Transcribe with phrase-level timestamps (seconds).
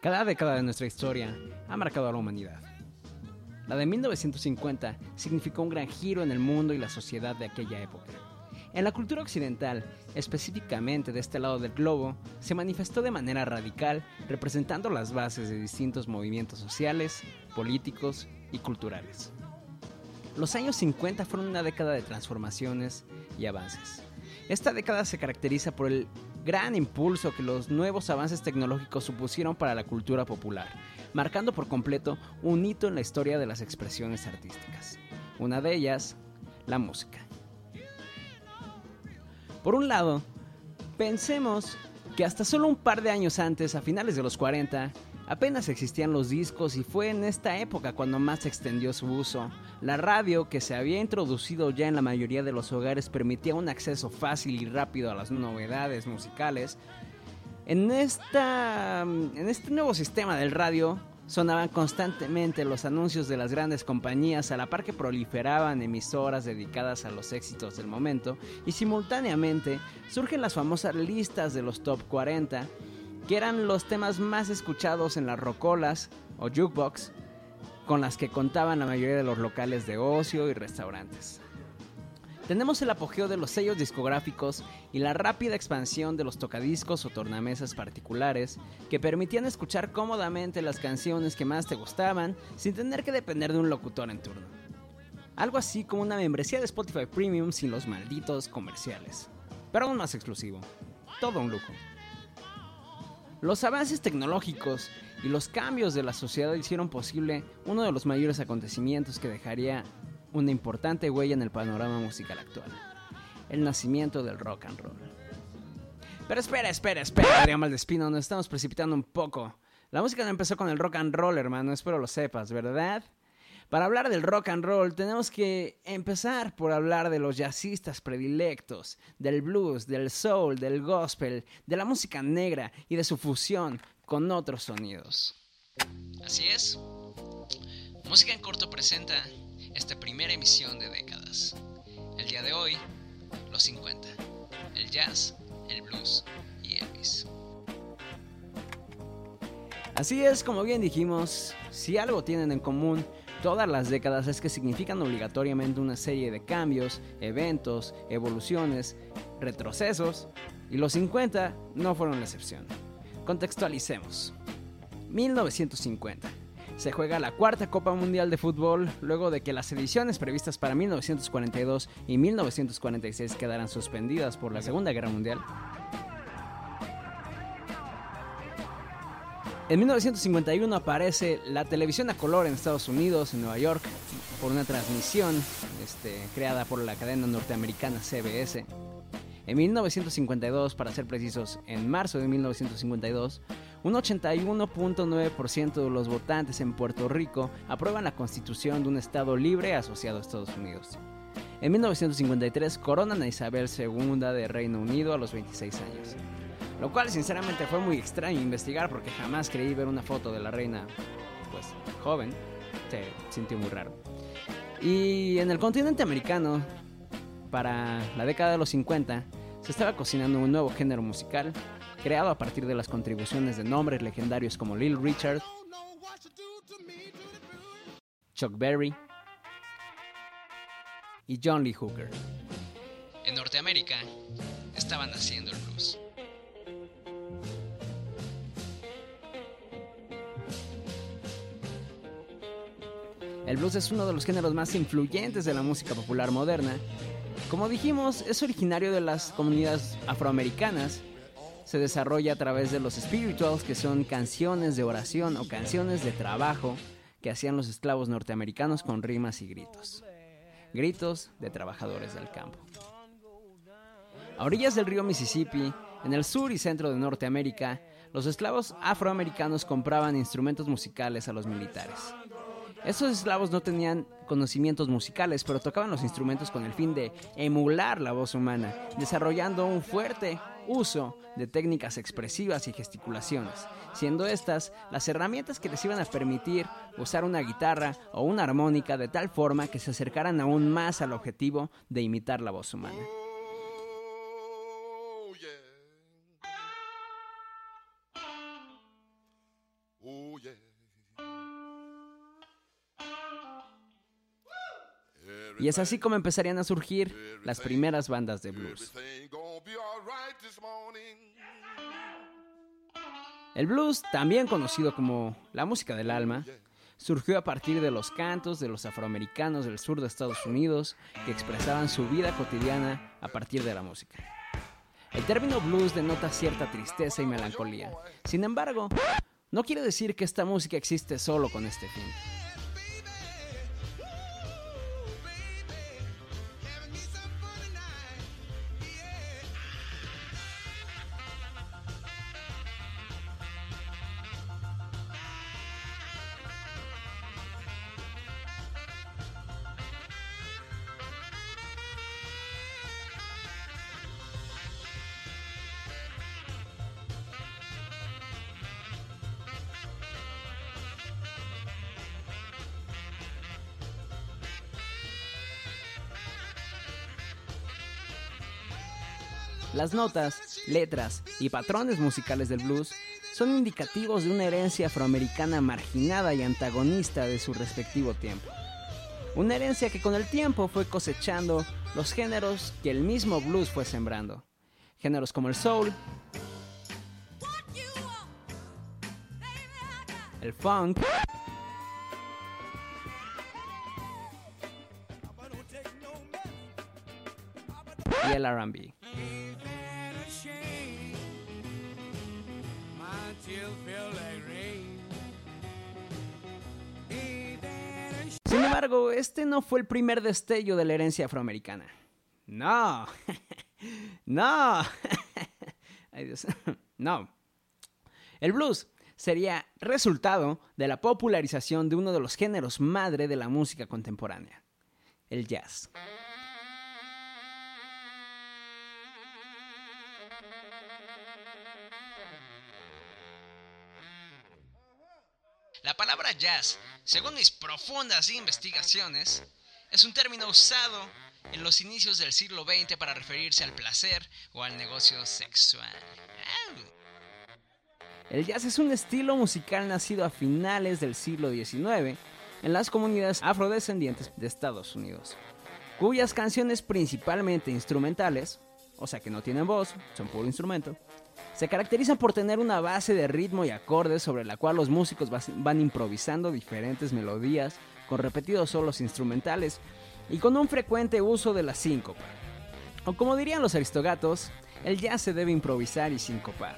[0.00, 1.36] Cada década de nuestra historia
[1.68, 2.58] ha marcado a la humanidad.
[3.68, 7.82] La de 1950 significó un gran giro en el mundo y la sociedad de aquella
[7.82, 8.10] época.
[8.72, 9.84] En la cultura occidental,
[10.14, 15.60] específicamente de este lado del globo, se manifestó de manera radical representando las bases de
[15.60, 17.20] distintos movimientos sociales,
[17.54, 19.34] políticos y culturales.
[20.34, 23.04] Los años 50 fueron una década de transformaciones
[23.38, 24.02] y avances.
[24.48, 26.06] Esta década se caracteriza por el
[26.44, 30.68] gran impulso que los nuevos avances tecnológicos supusieron para la cultura popular,
[31.12, 34.98] marcando por completo un hito en la historia de las expresiones artísticas.
[35.38, 36.16] Una de ellas,
[36.66, 37.18] la música.
[39.62, 40.22] Por un lado,
[40.96, 41.76] pensemos
[42.16, 44.92] que hasta solo un par de años antes, a finales de los 40,
[45.30, 49.48] apenas existían los discos y fue en esta época cuando más se extendió su uso.
[49.80, 53.68] La radio, que se había introducido ya en la mayoría de los hogares, permitía un
[53.68, 56.78] acceso fácil y rápido a las novedades musicales.
[57.64, 60.98] En, esta, en este nuevo sistema del radio,
[61.30, 67.04] Sonaban constantemente los anuncios de las grandes compañías a la par que proliferaban emisoras dedicadas
[67.04, 69.78] a los éxitos del momento y simultáneamente
[70.10, 72.66] surgen las famosas listas de los top 40,
[73.30, 77.12] que eran los temas más escuchados en las rocolas o jukebox,
[77.86, 81.40] con las que contaban la mayoría de los locales de ocio y restaurantes.
[82.48, 87.10] Tenemos el apogeo de los sellos discográficos y la rápida expansión de los tocadiscos o
[87.10, 88.58] tornamesas particulares
[88.90, 93.60] que permitían escuchar cómodamente las canciones que más te gustaban sin tener que depender de
[93.60, 94.48] un locutor en turno.
[95.36, 99.28] Algo así como una membresía de Spotify Premium sin los malditos comerciales.
[99.70, 100.60] Pero aún más exclusivo.
[101.20, 101.72] Todo un lujo.
[103.40, 104.90] Los avances tecnológicos
[105.22, 109.82] y los cambios de la sociedad hicieron posible uno de los mayores acontecimientos que dejaría
[110.32, 112.70] una importante huella en el panorama musical actual,
[113.48, 114.96] el nacimiento del rock and roll.
[116.28, 119.58] Pero espera, espera, espera, Adrián Maldespino, nos estamos precipitando un poco.
[119.90, 123.02] La música no empezó con el rock and roll, hermano, espero lo sepas, ¿verdad?
[123.70, 128.98] Para hablar del rock and roll tenemos que empezar por hablar de los jazzistas predilectos,
[129.20, 134.28] del blues, del soul, del gospel, de la música negra y de su fusión con
[134.32, 135.36] otros sonidos.
[136.24, 136.80] Así es.
[138.06, 139.14] Música en corto presenta
[139.72, 141.54] esta primera emisión de décadas.
[142.18, 142.76] El día de hoy,
[143.52, 144.08] los 50,
[144.74, 145.36] el jazz,
[145.68, 146.24] el blues
[146.64, 147.28] y Elvis.
[149.94, 153.06] Así es, como bien dijimos, si algo tienen en común
[153.42, 158.96] todas las décadas es que significan obligatoriamente una serie de cambios, eventos, evoluciones,
[159.40, 160.28] retrocesos,
[160.70, 162.66] y los 50 no fueron la excepción.
[163.24, 164.34] Contextualicemos.
[165.08, 166.28] 1950
[166.76, 170.74] se juega la cuarta Copa Mundial de Fútbol luego de que las ediciones previstas para
[170.74, 175.40] 1942 y 1946 quedaran suspendidas por la Segunda Guerra Mundial.
[179.70, 183.80] En 1951 aparece la televisión a color en Estados Unidos, en Nueva York,
[184.40, 185.40] por una transmisión
[185.80, 188.66] este, creada por la cadena norteamericana CBS.
[189.46, 193.42] En 1952, para ser precisos, en marzo de 1952,
[193.84, 199.76] un 81.9% de los votantes en Puerto Rico aprueban la constitución de un Estado libre
[199.76, 200.98] asociado a Estados Unidos.
[201.60, 206.16] En 1953 coronan a Isabel II de Reino Unido a los 26 años.
[206.80, 210.50] Lo cual sinceramente fue muy extraño investigar porque jamás creí ver una foto de la
[210.50, 210.86] reina,
[211.52, 211.66] pues,
[212.02, 212.32] joven.
[212.90, 213.94] Se sintió muy raro.
[214.80, 216.64] Y en el continente americano,
[217.50, 219.24] para la década de los 50,
[219.60, 221.52] se estaba cocinando un nuevo género musical
[222.02, 225.42] creado a partir de las contribuciones de nombres legendarios como Lil Richard,
[228.34, 228.94] Chuck Berry
[231.26, 232.08] y John Lee Hooker.
[233.26, 233.96] En Norteamérica
[234.74, 235.99] estaban haciendo el blues.
[243.50, 246.76] El blues es uno de los géneros más influyentes de la música popular moderna.
[247.50, 251.00] Como dijimos, es originario de las comunidades afroamericanas
[251.64, 256.12] se desarrolla a través de los spirituals, que son canciones de oración o canciones de
[256.12, 256.76] trabajo
[257.20, 260.04] que hacían los esclavos norteamericanos con rimas y gritos.
[260.72, 262.60] Gritos de trabajadores del campo.
[264.38, 267.80] A orillas del río Mississippi, en el sur y centro de Norteamérica,
[268.12, 272.14] los esclavos afroamericanos compraban instrumentos musicales a los militares.
[272.84, 278.00] Estos esclavos no tenían conocimientos musicales, pero tocaban los instrumentos con el fin de emular
[278.00, 285.06] la voz humana, desarrollando un fuerte uso de técnicas expresivas y gesticulaciones, siendo estas las
[285.08, 286.66] herramientas que les iban a permitir
[286.96, 291.12] usar una guitarra o una armónica de tal forma que se acercaran aún más al
[291.12, 292.98] objetivo de imitar la voz humana.
[305.60, 308.92] Y es así como empezarían a surgir las primeras bandas de blues.
[313.54, 316.44] El blues, también conocido como la música del alma,
[316.96, 321.32] surgió a partir de los cantos de los afroamericanos del sur de Estados Unidos que
[321.32, 324.22] expresaban su vida cotidiana a partir de la música.
[325.12, 327.90] El término blues denota cierta tristeza y melancolía.
[328.24, 328.88] Sin embargo,
[329.50, 332.39] no quiere decir que esta música existe solo con este fin.
[369.80, 372.92] Las notas, letras y patrones musicales del blues
[373.32, 378.50] son indicativos de una herencia afroamericana marginada y antagonista de su respectivo tiempo.
[379.36, 383.86] Una herencia que con el tiempo fue cosechando los géneros que el mismo blues fue
[383.86, 384.44] sembrando.
[384.98, 385.90] Géneros como el soul,
[390.42, 390.98] el funk,
[398.28, 398.99] y el RB.
[408.50, 411.86] Sin embargo, este no fue el primer destello de la herencia afroamericana.
[412.46, 413.06] No,
[414.26, 414.82] no,
[416.98, 417.28] no.
[418.40, 423.48] El blues sería resultado de la popularización de uno de los géneros madre de la
[423.48, 424.64] música contemporánea,
[425.28, 425.90] el jazz.
[436.40, 439.44] Jazz, según mis profundas investigaciones,
[439.92, 441.08] es un término usado
[441.52, 445.94] en los inicios del siglo XX para referirse al placer o al negocio sexual.
[448.30, 452.18] El jazz es un estilo musical nacido a finales del siglo XIX
[452.62, 455.36] en las comunidades afrodescendientes de Estados Unidos,
[455.98, 458.60] cuyas canciones principalmente instrumentales,
[458.96, 460.96] o sea que no tienen voz, son puro instrumento,
[461.54, 465.30] se caracterizan por tener una base de ritmo y acordes sobre la cual los músicos
[465.30, 467.78] van improvisando diferentes melodías
[468.08, 469.80] con repetidos solos instrumentales
[470.28, 472.24] y con un frecuente uso de la síncopa.
[473.04, 474.50] O como dirían los aristogatos,
[474.84, 476.76] el jazz se debe improvisar y sincopar.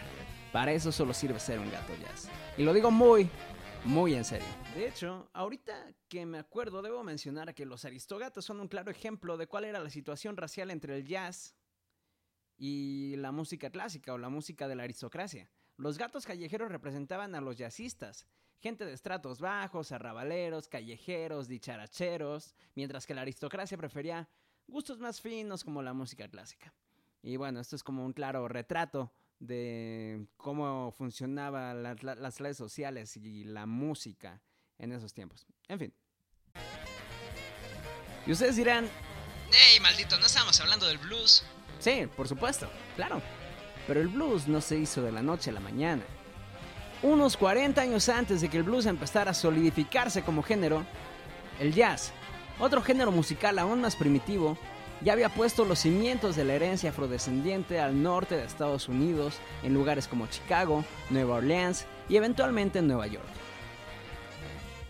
[0.53, 2.29] Para eso solo sirve ser un gato jazz.
[2.59, 3.29] Y lo digo muy,
[3.85, 4.47] muy en serio.
[4.75, 9.37] De hecho, ahorita que me acuerdo, debo mencionar que los aristogatos son un claro ejemplo
[9.37, 11.55] de cuál era la situación racial entre el jazz
[12.64, 15.50] y la música clásica o la música de la aristocracia.
[15.79, 18.25] Los gatos callejeros representaban a los jazzistas,
[18.61, 24.29] gente de estratos bajos, arrabaleros, callejeros, dicharacheros, mientras que la aristocracia prefería
[24.69, 26.73] gustos más finos como la música clásica.
[27.20, 33.42] Y bueno, esto es como un claro retrato de cómo funcionaban las redes sociales y
[33.42, 34.40] la música
[34.78, 35.49] en esos tiempos.
[35.66, 35.95] En fin.
[38.25, 38.88] Y ustedes dirán,
[39.52, 40.16] ¡Ey, maldito!
[40.21, 41.45] ¿No estamos hablando del blues?
[41.83, 43.21] Sí, por supuesto, claro.
[43.89, 46.05] Pero el blues no se hizo de la noche a la mañana.
[47.03, 50.85] Unos 40 años antes de que el blues empezara a solidificarse como género,
[51.59, 52.12] el jazz,
[52.61, 54.57] otro género musical aún más primitivo,
[55.01, 59.75] ya había puesto los cimientos de la herencia afrodescendiente al norte de Estados Unidos, en
[59.75, 63.27] lugares como Chicago, Nueva Orleans y eventualmente en Nueva York.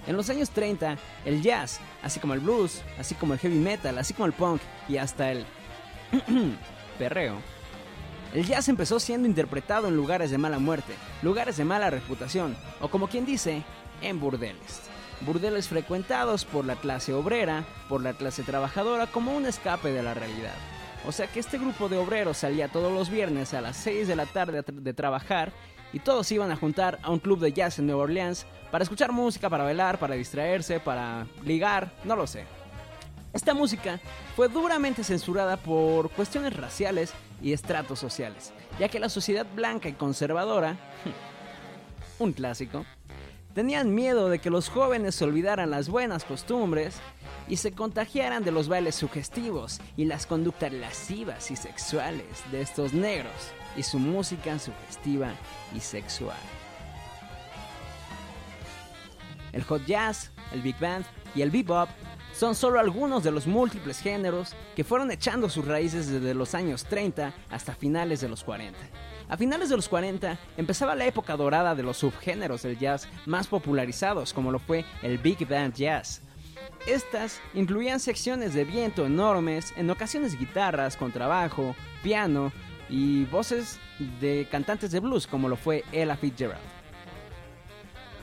[0.07, 3.97] En los años 30, el jazz, así como el blues, así como el heavy metal,
[3.97, 5.47] así como el punk y hasta el
[8.35, 12.88] El jazz empezó siendo interpretado en lugares de mala muerte, lugares de mala reputación, o
[12.88, 13.62] como quien dice,
[14.00, 14.82] en burdeles.
[15.21, 20.14] Burdeles frecuentados por la clase obrera, por la clase trabajadora, como un escape de la
[20.14, 20.54] realidad.
[21.06, 24.16] O sea que este grupo de obreros salía todos los viernes a las 6 de
[24.16, 25.52] la tarde de trabajar
[25.92, 29.12] y todos iban a juntar a un club de jazz en Nueva Orleans para escuchar
[29.12, 32.47] música, para bailar, para distraerse, para ligar, no lo sé.
[33.33, 33.99] Esta música
[34.37, 39.95] fue duramente censurada por cuestiones raciales y estratos sociales, ya que la sociedad blanca y
[39.95, 40.77] conservadora,
[42.19, 42.85] un clásico,
[43.55, 46.97] tenían miedo de que los jóvenes olvidaran las buenas costumbres
[47.49, 52.93] y se contagiaran de los bailes sugestivos y las conductas lascivas y sexuales de estos
[52.93, 53.33] negros
[53.77, 55.33] y su música sugestiva
[55.75, 56.37] y sexual.
[59.53, 61.89] El hot jazz, el big band y el bebop
[62.33, 66.85] son solo algunos de los múltiples géneros que fueron echando sus raíces desde los años
[66.85, 68.79] 30 hasta finales de los 40.
[69.29, 73.47] A finales de los 40 empezaba la época dorada de los subgéneros del jazz más
[73.47, 76.23] popularizados, como lo fue el Big Band Jazz.
[76.87, 82.53] Estas incluían secciones de viento enormes, en ocasiones guitarras, contrabajo, piano
[82.89, 83.79] y voces
[84.21, 86.61] de cantantes de blues, como lo fue Ella Fitzgerald.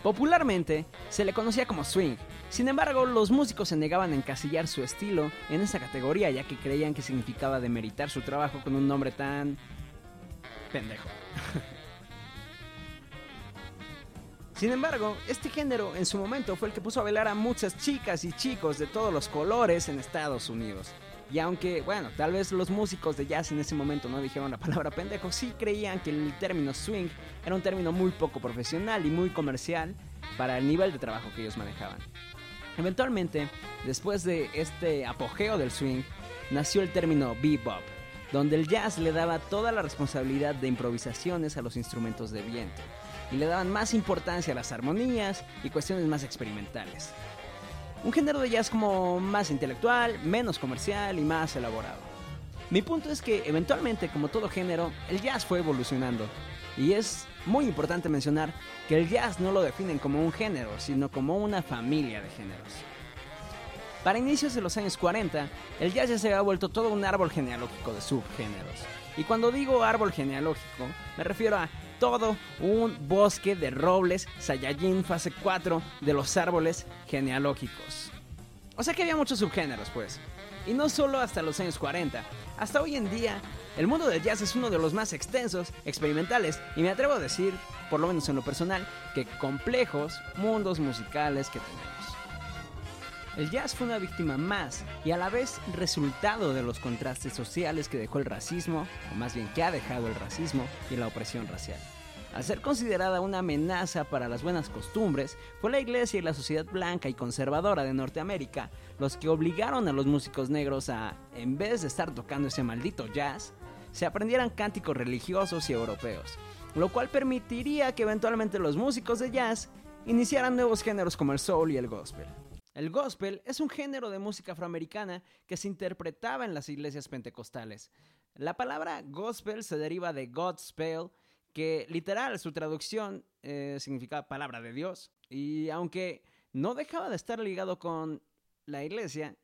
[0.04, 2.16] Popularmente se le conocía como swing,
[2.50, 6.58] sin embargo, los músicos se negaban a encasillar su estilo en esa categoría, ya que
[6.58, 9.58] creían que significaba demeritar su trabajo con un nombre tan
[10.72, 11.08] pendejo.
[14.56, 17.77] Sin embargo, este género en su momento fue el que puso a bailar a muchas
[17.77, 20.91] chicas y chicos de todos los colores en Estados Unidos.
[21.32, 24.58] Y aunque, bueno, tal vez los músicos de jazz en ese momento no dijeron la
[24.58, 27.08] palabra pendejo, sí creían que el término swing
[27.46, 29.96] era un término muy poco profesional y muy comercial
[30.38, 32.00] para el nivel de trabajo que ellos manejaban.
[32.79, 33.50] Eventualmente,
[33.86, 36.01] después de este apogeo del swing,
[36.50, 37.81] nació el término bebop,
[38.31, 42.81] donde el jazz le daba toda la responsabilidad de improvisaciones a los instrumentos de viento
[43.33, 47.09] y le daban más importancia a las armonías y cuestiones más experimentales.
[48.05, 52.00] Un género de jazz como más intelectual, menos comercial y más elaborado.
[52.69, 56.25] Mi punto es que eventualmente, como todo género, el jazz fue evolucionando.
[56.77, 58.53] Y es muy importante mencionar
[58.88, 62.74] que el jazz no lo definen como un género, sino como una familia de géneros.
[64.03, 65.48] Para inicios de los años 40,
[65.79, 68.79] el jazz ya se había vuelto todo un árbol genealógico de subgéneros.
[69.17, 71.69] Y cuando digo árbol genealógico, me refiero a
[72.00, 78.12] todo un bosque de robles Saiyajin fase 4 de los árboles genealógicos.
[78.77, 80.19] O sea que había muchos subgéneros, pues.
[80.65, 82.24] Y no solo hasta los años 40,
[82.60, 83.42] hasta hoy en día,
[83.78, 87.20] el mundo del jazz es uno de los más extensos, experimentales y me atrevo a
[87.20, 87.54] decir,
[87.89, 88.86] por lo menos en lo personal,
[89.16, 91.89] que complejos mundos musicales que tenemos.
[93.38, 97.88] El jazz fue una víctima más y a la vez resultado de los contrastes sociales
[97.88, 101.48] que dejó el racismo, o más bien que ha dejado el racismo y la opresión
[101.48, 101.80] racial.
[102.33, 106.65] Al ser considerada una amenaza para las buenas costumbres, fue la iglesia y la sociedad
[106.65, 108.69] blanca y conservadora de Norteamérica
[109.00, 113.07] los que obligaron a los músicos negros a, en vez de estar tocando ese maldito
[113.07, 113.53] jazz,
[113.91, 116.38] se aprendieran cánticos religiosos y europeos,
[116.75, 119.69] lo cual permitiría que eventualmente los músicos de jazz
[120.05, 122.27] iniciaran nuevos géneros como el soul y el gospel.
[122.75, 127.89] El gospel es un género de música afroamericana que se interpretaba en las iglesias pentecostales.
[128.36, 131.09] La palabra gospel se deriva de Godspell,
[131.60, 135.12] que literal su traducción eh, significa palabra de Dios.
[135.28, 136.24] Y aunque
[136.54, 138.22] no dejaba de estar ligado con
[138.66, 139.36] la iglesia,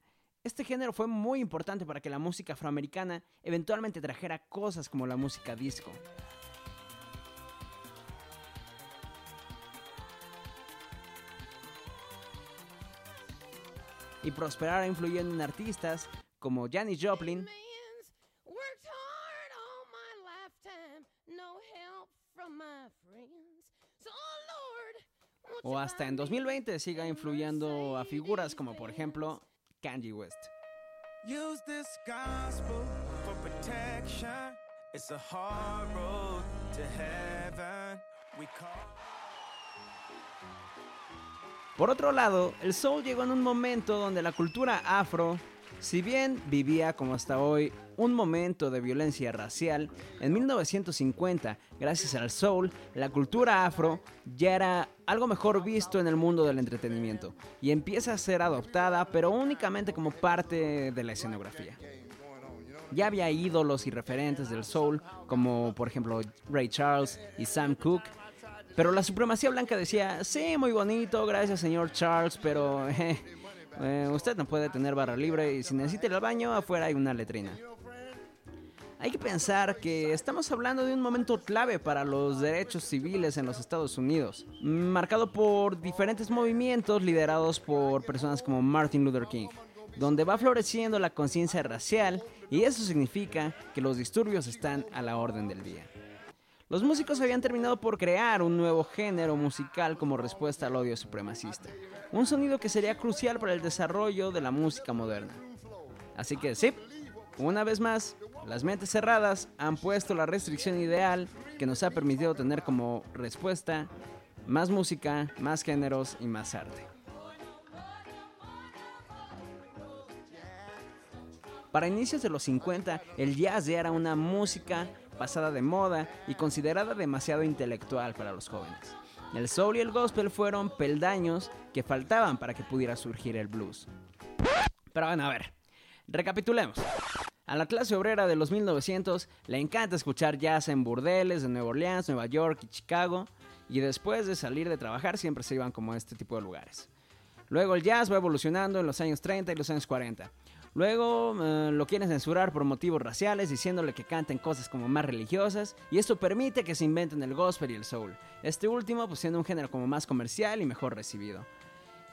[0.46, 5.18] este género fue muy importante para que la música afroamericana eventualmente trajera cosas como la
[5.18, 5.92] música disco.
[14.24, 16.08] Y prosperara influyendo en artistas
[16.40, 17.46] como Janis Joplin,
[25.68, 29.42] o hasta en 2020 siga influyendo a figuras como por ejemplo
[29.82, 30.38] Kanye West.
[41.76, 45.40] Por otro lado, el soul llegó en un momento donde la cultura afro
[45.80, 49.90] si bien vivía como hasta hoy un momento de violencia racial,
[50.20, 56.16] en 1950, gracias al soul, la cultura afro ya era algo mejor visto en el
[56.16, 61.78] mundo del entretenimiento y empieza a ser adoptada, pero únicamente como parte de la escenografía.
[62.92, 68.10] Ya había ídolos y referentes del soul, como por ejemplo Ray Charles y Sam Cooke,
[68.76, 72.88] pero la supremacía blanca decía, sí, muy bonito, gracias señor Charles, pero...
[73.00, 73.18] Eh,
[73.82, 76.94] eh, usted no puede tener barra libre y si necesita ir al baño, afuera hay
[76.94, 77.52] una letrina.
[78.98, 83.46] Hay que pensar que estamos hablando de un momento clave para los derechos civiles en
[83.46, 89.50] los Estados Unidos, marcado por diferentes movimientos liderados por personas como Martin Luther King,
[89.98, 95.18] donde va floreciendo la conciencia racial y eso significa que los disturbios están a la
[95.18, 95.86] orden del día.
[96.68, 101.70] Los músicos habían terminado por crear un nuevo género musical como respuesta al odio supremacista,
[102.12, 105.32] un sonido que sería crucial para el desarrollo de la música moderna.
[106.18, 106.74] Así que sí,
[107.38, 108.16] una vez más,
[108.48, 111.28] las mentes cerradas han puesto la restricción ideal
[111.60, 113.88] que nos ha permitido tener como respuesta
[114.48, 116.88] más música, más géneros y más arte.
[121.72, 126.94] Para inicios de los 50, el jazz era una música pasada de moda y considerada
[126.94, 128.96] demasiado intelectual para los jóvenes.
[129.34, 133.88] El soul y el gospel fueron peldaños que faltaban para que pudiera surgir el blues.
[134.94, 135.54] Pero bueno, a ver,
[136.08, 136.78] recapitulemos.
[137.46, 141.70] A la clase obrera de los 1900 le encanta escuchar jazz en burdeles de Nueva
[141.70, 143.28] Orleans, Nueva York y Chicago,
[143.70, 146.90] y después de salir de trabajar siempre se iban como a este tipo de lugares.
[147.50, 150.32] Luego el jazz va evolucionando en los años 30 y los años 40.
[150.76, 155.78] Luego eh, lo quieren censurar por motivos raciales, diciéndole que canten cosas como más religiosas,
[155.90, 158.18] y esto permite que se inventen el gospel y el soul.
[158.44, 161.46] Este último pues siendo un género como más comercial y mejor recibido.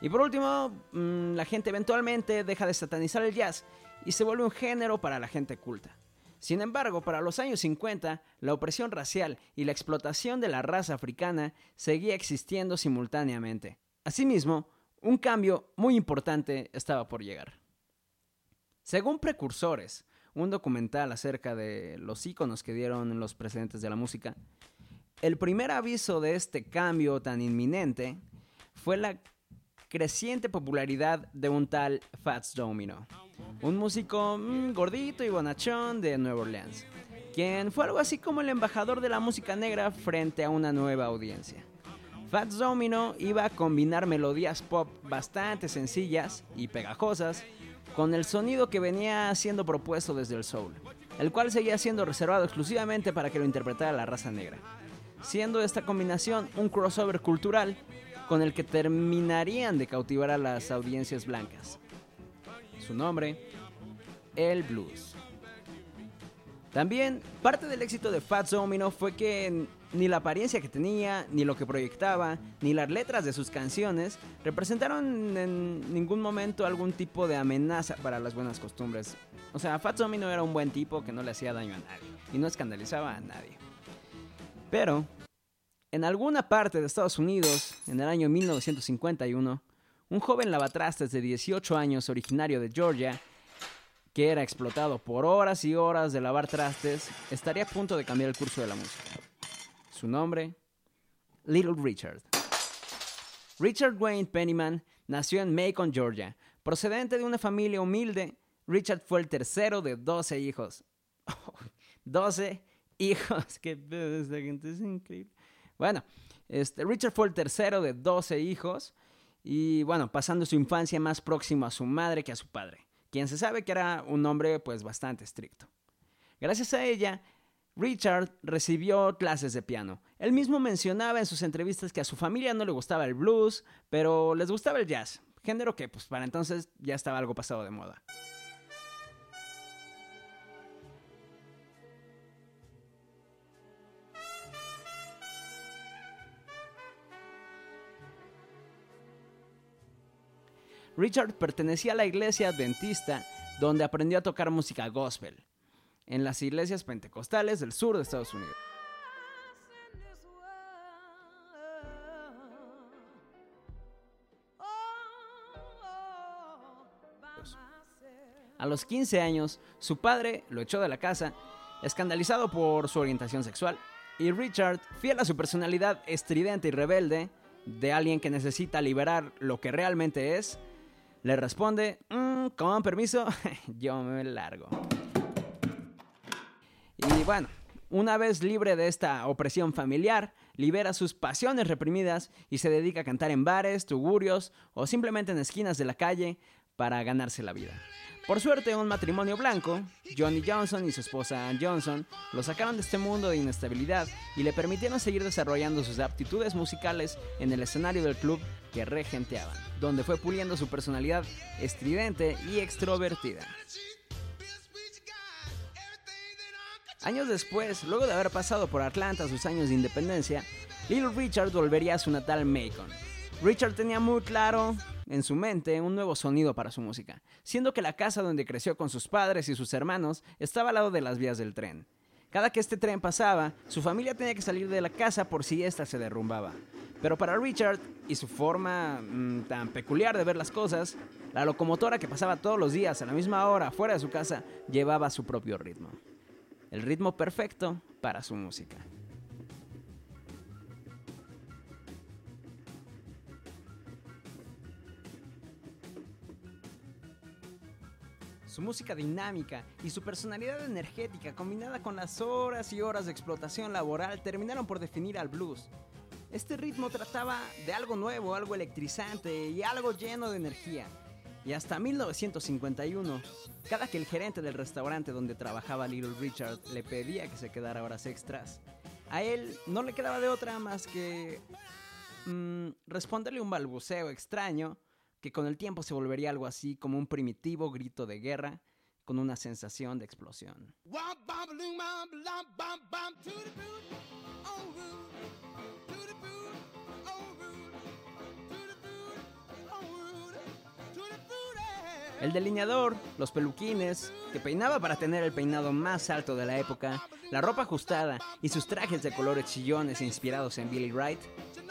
[0.00, 3.64] Y por último, mm, la gente eventualmente deja de satanizar el jazz
[4.04, 5.96] y se vuelve un género para la gente culta.
[6.38, 10.94] Sin embargo, para los años 50, la opresión racial y la explotación de la raza
[10.94, 13.78] africana seguía existiendo simultáneamente.
[14.04, 14.68] Asimismo,
[15.00, 17.61] un cambio muy importante estaba por llegar.
[18.92, 24.36] Según Precursores, un documental acerca de los íconos que dieron los precedentes de la música,
[25.22, 28.18] el primer aviso de este cambio tan inminente
[28.74, 29.18] fue la
[29.88, 33.06] creciente popularidad de un tal Fats Domino,
[33.62, 36.84] un músico mm, gordito y bonachón de Nueva Orleans,
[37.32, 41.06] quien fue algo así como el embajador de la música negra frente a una nueva
[41.06, 41.64] audiencia.
[42.30, 47.42] Fats Domino iba a combinar melodías pop bastante sencillas y pegajosas
[47.94, 50.74] con el sonido que venía siendo propuesto desde el soul,
[51.18, 54.58] el cual seguía siendo reservado exclusivamente para que lo interpretara la raza negra,
[55.22, 57.76] siendo esta combinación un crossover cultural
[58.28, 61.78] con el que terminarían de cautivar a las audiencias blancas.
[62.86, 63.38] Su nombre,
[64.36, 65.14] el blues.
[66.72, 71.44] También parte del éxito de Fats Domino fue que ni la apariencia que tenía, ni
[71.44, 77.28] lo que proyectaba, ni las letras de sus canciones representaron en ningún momento algún tipo
[77.28, 79.16] de amenaza para las buenas costumbres.
[79.52, 82.38] O sea, Domino era un buen tipo que no le hacía daño a nadie y
[82.38, 83.58] no escandalizaba a nadie.
[84.70, 85.04] Pero
[85.90, 89.62] en alguna parte de Estados Unidos, en el año 1951,
[90.08, 93.20] un joven lavatrastes de 18 años originario de Georgia,
[94.14, 98.30] que era explotado por horas y horas de lavar trastes, estaría a punto de cambiar
[98.30, 99.31] el curso de la música.
[100.02, 100.56] Su nombre,
[101.44, 102.22] Little Richard.
[103.60, 106.36] Richard Wayne Pennyman nació en Macon, Georgia.
[106.64, 108.36] Procedente de una familia humilde,
[108.66, 110.82] Richard fue el tercero de 12 hijos.
[112.04, 112.60] 12
[112.98, 115.30] hijos, que esta gente es increíble.
[115.78, 116.02] Bueno,
[116.48, 118.94] este, Richard fue el tercero de 12 hijos
[119.44, 123.28] y bueno, pasando su infancia más próximo a su madre que a su padre, quien
[123.28, 125.68] se sabe que era un hombre pues bastante estricto.
[126.40, 127.22] Gracias a ella,
[127.74, 130.02] Richard recibió clases de piano.
[130.18, 133.64] Él mismo mencionaba en sus entrevistas que a su familia no le gustaba el blues,
[133.88, 137.70] pero les gustaba el jazz, género que pues para entonces ya estaba algo pasado de
[137.70, 138.02] moda.
[150.94, 153.24] Richard pertenecía a la iglesia adventista
[153.60, 155.42] donde aprendió a tocar música gospel
[156.06, 158.56] en las iglesias pentecostales del sur de Estados Unidos.
[168.58, 171.32] A los 15 años, su padre lo echó de la casa,
[171.82, 173.76] escandalizado por su orientación sexual,
[174.20, 177.28] y Richard, fiel a su personalidad estridente y rebelde,
[177.66, 180.60] de alguien que necesita liberar lo que realmente es,
[181.22, 183.26] le responde, mm, con permiso,
[183.78, 184.68] yo me largo.
[187.08, 187.48] Y bueno,
[187.90, 193.04] una vez libre de esta opresión familiar, libera sus pasiones reprimidas y se dedica a
[193.04, 196.38] cantar en bares, tugurios o simplemente en esquinas de la calle
[196.76, 197.72] para ganarse la vida.
[198.26, 199.82] Por suerte, un matrimonio blanco,
[200.16, 204.44] Johnny Johnson y su esposa Ann Johnson, lo sacaron de este mundo de inestabilidad y
[204.44, 208.38] le permitieron seguir desarrollando sus aptitudes musicales en el escenario del club
[208.72, 211.24] que regenteaban, donde fue puliendo su personalidad
[211.60, 213.46] estridente y extrovertida.
[217.04, 220.44] Años después, luego de haber pasado por Atlanta sus años de independencia,
[220.88, 222.86] Little Richard volvería a su natal Macon.
[223.42, 224.76] Richard tenía muy claro
[225.08, 228.76] en su mente un nuevo sonido para su música, siendo que la casa donde creció
[228.76, 231.86] con sus padres y sus hermanos estaba al lado de las vías del tren.
[232.30, 235.64] Cada que este tren pasaba, su familia tenía que salir de la casa por si
[235.64, 236.52] ésta se derrumbaba.
[237.02, 240.96] Pero para Richard y su forma mm, tan peculiar de ver las cosas,
[241.32, 244.44] la locomotora que pasaba todos los días a la misma hora fuera de su casa
[244.70, 245.90] llevaba su propio ritmo
[246.72, 248.78] el ritmo perfecto para su música.
[258.46, 263.74] Su música dinámica y su personalidad energética combinada con las horas y horas de explotación
[263.74, 265.68] laboral terminaron por definir al blues.
[266.30, 270.86] Este ritmo trataba de algo nuevo, algo electrizante y algo lleno de energía.
[271.44, 273.20] Y hasta 1951,
[273.68, 277.82] cada que el gerente del restaurante donde trabajaba Little Richard le pedía que se quedara
[277.82, 278.60] horas extras,
[279.10, 281.40] a él no le quedaba de otra más que
[282.26, 284.78] mm, responderle un balbuceo extraño
[285.20, 288.60] que con el tiempo se volvería algo así como un primitivo grito de guerra
[289.04, 290.74] con una sensación de explosión.
[302.22, 307.02] El delineador, los peluquines, que peinaba para tener el peinado más alto de la época,
[307.32, 311.18] la ropa ajustada y sus trajes de colores chillones inspirados en Billy Wright,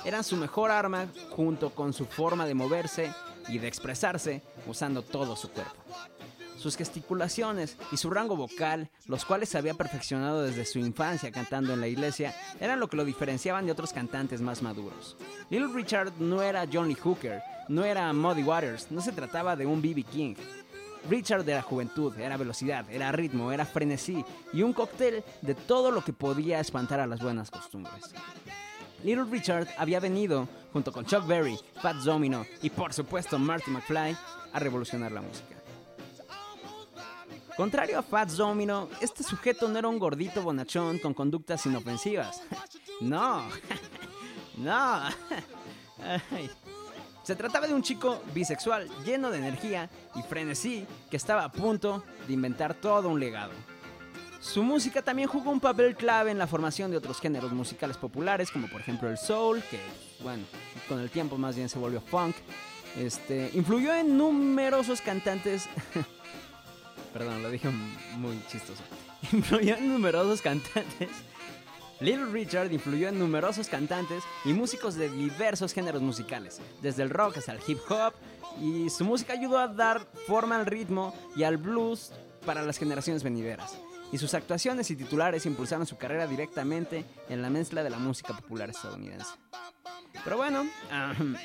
[0.03, 3.13] eran su mejor arma junto con su forma de moverse
[3.47, 5.77] y de expresarse usando todo su cuerpo.
[6.61, 11.81] Sus gesticulaciones y su rango vocal, los cuales había perfeccionado desde su infancia cantando en
[11.81, 15.17] la iglesia, eran lo que lo diferenciaban de otros cantantes más maduros.
[15.49, 19.65] Little Richard no era John Lee Hooker, no era Muddy Waters, no se trataba de
[19.65, 20.03] un B.B.
[20.03, 20.35] King.
[21.09, 26.03] Richard era juventud, era velocidad, era ritmo, era frenesí y un cóctel de todo lo
[26.03, 28.13] que podía espantar a las buenas costumbres.
[29.03, 34.15] Little Richard había venido, junto con Chuck Berry, Pat Domino y por supuesto Marty McFly,
[34.53, 35.60] a revolucionar la música.
[37.57, 42.41] Contrario a Fats Domino, este sujeto no era un gordito bonachón con conductas inofensivas.
[43.01, 43.41] No,
[44.57, 45.09] no.
[47.23, 52.03] Se trataba de un chico bisexual lleno de energía y frenesí que estaba a punto
[52.27, 53.53] de inventar todo un legado.
[54.39, 58.51] Su música también jugó un papel clave en la formación de otros géneros musicales populares,
[58.51, 59.79] como por ejemplo el soul, que,
[60.21, 60.43] bueno,
[60.87, 62.35] con el tiempo más bien se volvió funk.
[62.97, 65.69] Este, influyó en numerosos cantantes
[67.13, 67.69] Perdón, lo dije
[68.17, 68.83] muy chistoso.
[69.31, 71.09] Influyó en numerosos cantantes.
[71.99, 77.37] Little Richard influyó en numerosos cantantes y músicos de diversos géneros musicales, desde el rock
[77.37, 78.13] hasta el hip hop,
[78.59, 82.11] y su música ayudó a dar forma al ritmo y al blues
[82.43, 83.77] para las generaciones venideras.
[84.11, 88.35] Y sus actuaciones y titulares impulsaron su carrera directamente en la mezcla de la música
[88.35, 89.35] popular estadounidense.
[90.23, 90.67] Pero bueno,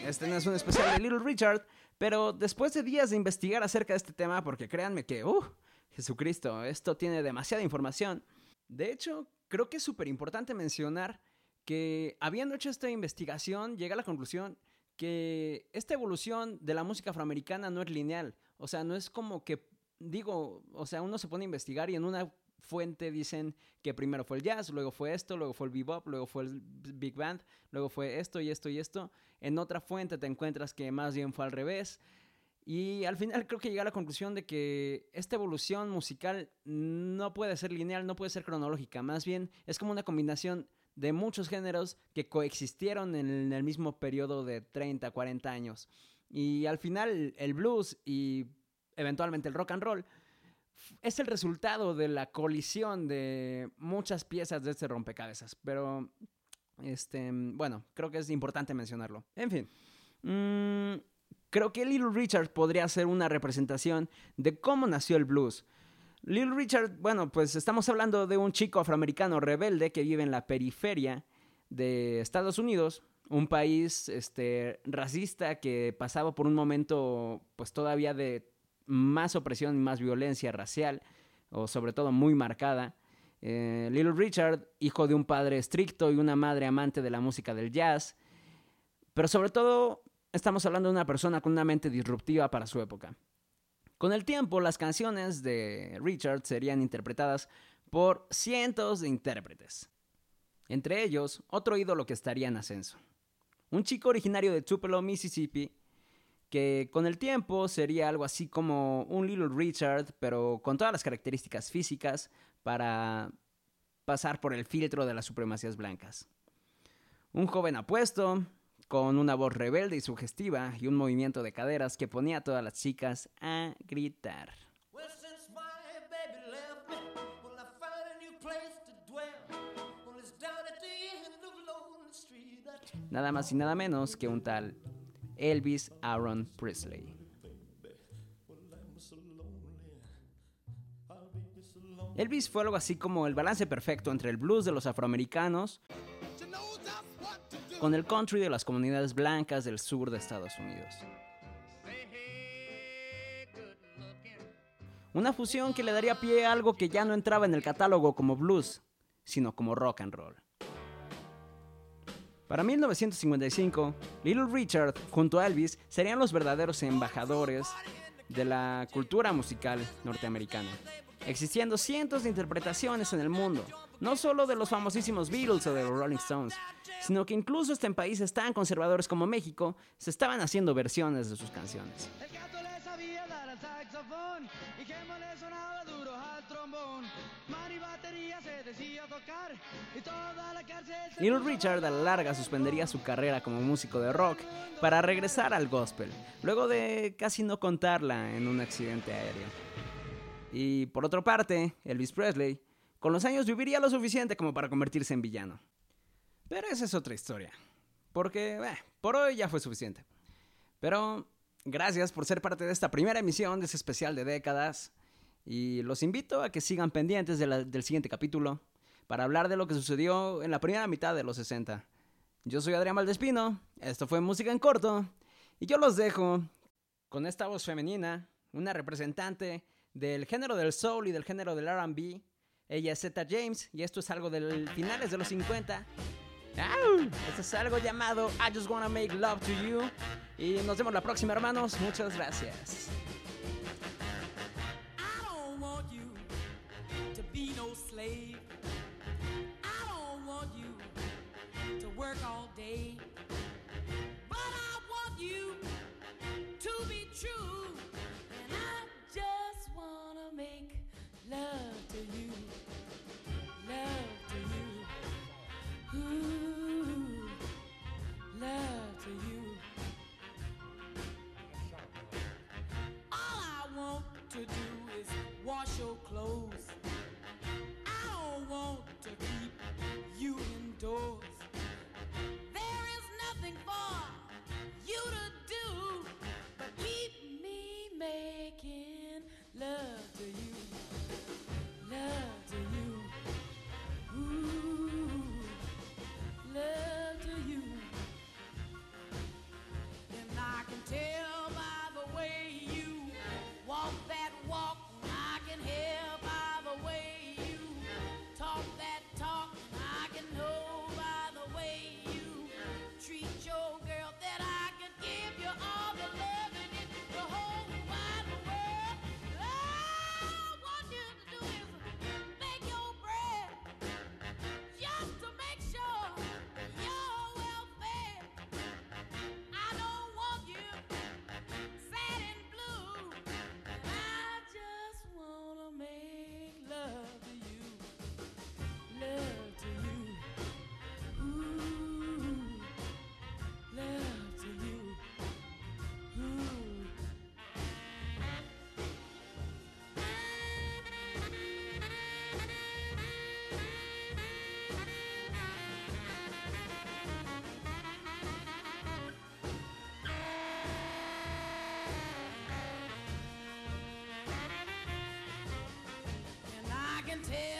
[0.06, 1.66] este no es un especial de Little Richard,
[1.98, 5.42] pero después de días de investigar acerca de este tema, porque créanme que, uh,
[5.90, 8.22] Jesucristo, esto tiene demasiada información.
[8.68, 11.20] De hecho, creo que es súper importante mencionar
[11.64, 14.58] que habiendo hecho esta investigación, llega a la conclusión
[14.96, 18.34] que esta evolución de la música afroamericana no es lineal.
[18.56, 19.66] O sea, no es como que,
[19.98, 22.32] digo, o sea, uno se pone a investigar y en una
[22.66, 26.26] fuente dicen que primero fue el jazz, luego fue esto, luego fue el bebop, luego
[26.26, 29.10] fue el big band, luego fue esto y esto y esto.
[29.40, 32.00] En otra fuente te encuentras que más bien fue al revés.
[32.64, 37.32] Y al final creo que llega a la conclusión de que esta evolución musical no
[37.32, 41.48] puede ser lineal, no puede ser cronológica, más bien es como una combinación de muchos
[41.48, 45.88] géneros que coexistieron en el mismo periodo de 30, 40 años.
[46.28, 48.46] Y al final el blues y
[48.96, 50.04] eventualmente el rock and roll
[51.02, 55.56] es el resultado de la colisión de muchas piezas de este rompecabezas.
[55.64, 56.10] Pero,
[56.82, 59.24] este, bueno, creo que es importante mencionarlo.
[59.34, 59.70] En fin,
[60.22, 61.00] mm,
[61.50, 65.64] creo que Little Richard podría ser una representación de cómo nació el blues.
[66.22, 70.46] Little Richard, bueno, pues estamos hablando de un chico afroamericano rebelde que vive en la
[70.46, 71.24] periferia
[71.70, 78.48] de Estados Unidos, un país este, racista que pasaba por un momento pues todavía de
[78.86, 81.02] más opresión y más violencia racial,
[81.50, 82.94] o sobre todo muy marcada.
[83.42, 87.54] Eh, Little Richard, hijo de un padre estricto y una madre amante de la música
[87.54, 88.16] del jazz,
[89.14, 93.14] pero sobre todo estamos hablando de una persona con una mente disruptiva para su época.
[93.98, 97.48] Con el tiempo, las canciones de Richard serían interpretadas
[97.90, 99.88] por cientos de intérpretes.
[100.68, 102.98] Entre ellos, otro ídolo que estaría en ascenso.
[103.70, 105.72] Un chico originario de Tupelo, Mississippi,
[106.50, 111.02] que con el tiempo sería algo así como un Little Richard, pero con todas las
[111.02, 112.30] características físicas
[112.62, 113.30] para
[114.04, 116.28] pasar por el filtro de las supremacías blancas.
[117.32, 118.46] Un joven apuesto,
[118.88, 122.62] con una voz rebelde y sugestiva y un movimiento de caderas que ponía a todas
[122.62, 124.54] las chicas a gritar.
[133.10, 134.76] Nada más y nada menos que un tal
[135.36, 137.16] Elvis Aaron Presley.
[142.16, 145.82] Elvis fue algo así como el balance perfecto entre el blues de los afroamericanos
[147.78, 150.94] con el country de las comunidades blancas del sur de Estados Unidos.
[155.12, 158.14] Una fusión que le daría pie a algo que ya no entraba en el catálogo
[158.14, 158.82] como blues,
[159.24, 160.36] sino como rock and roll.
[162.48, 167.66] Para 1955, Little Richard junto a Elvis serían los verdaderos embajadores
[168.28, 170.70] de la cultura musical norteamericana,
[171.26, 173.64] existiendo cientos de interpretaciones en el mundo,
[173.98, 176.54] no solo de los famosísimos Beatles o de los Rolling Stones,
[177.00, 181.36] sino que incluso hasta en países tan conservadores como México se estaban haciendo versiones de
[181.36, 182.08] sus canciones.
[191.18, 194.38] Little Richard a la larga suspendería su carrera como músico de rock
[194.80, 196.10] para regresar al gospel,
[196.42, 199.46] luego de casi no contarla en un accidente aéreo.
[200.52, 202.60] Y por otra parte, Elvis Presley,
[202.98, 205.60] con los años viviría lo suficiente como para convertirse en villano.
[206.48, 207.52] Pero esa es otra historia,
[208.12, 210.04] porque eh, por hoy ya fue suficiente.
[210.80, 211.26] Pero
[211.64, 214.92] gracias por ser parte de esta primera emisión de ese especial de décadas.
[215.46, 218.60] Y los invito a que sigan pendientes del siguiente capítulo
[219.06, 221.84] para hablar de lo que sucedió en la primera mitad de los 60.
[222.44, 225.06] Yo soy Adrián Valdespino, esto fue Música en Corto,
[225.60, 226.42] y yo los dejo
[227.08, 232.20] con esta voz femenina, una representante del género del soul y del género del RB.
[232.68, 235.86] Ella es Zeta James, y esto es algo de finales de los 50.
[237.28, 239.82] Esto es algo llamado I Just Wanna Make Love to You.
[240.38, 241.80] Y nos vemos la próxima, hermanos.
[241.80, 242.88] Muchas gracias.
[247.96, 248.36] slave.
[249.64, 252.55] I don't want you to work all day.
[367.16, 367.55] and tell.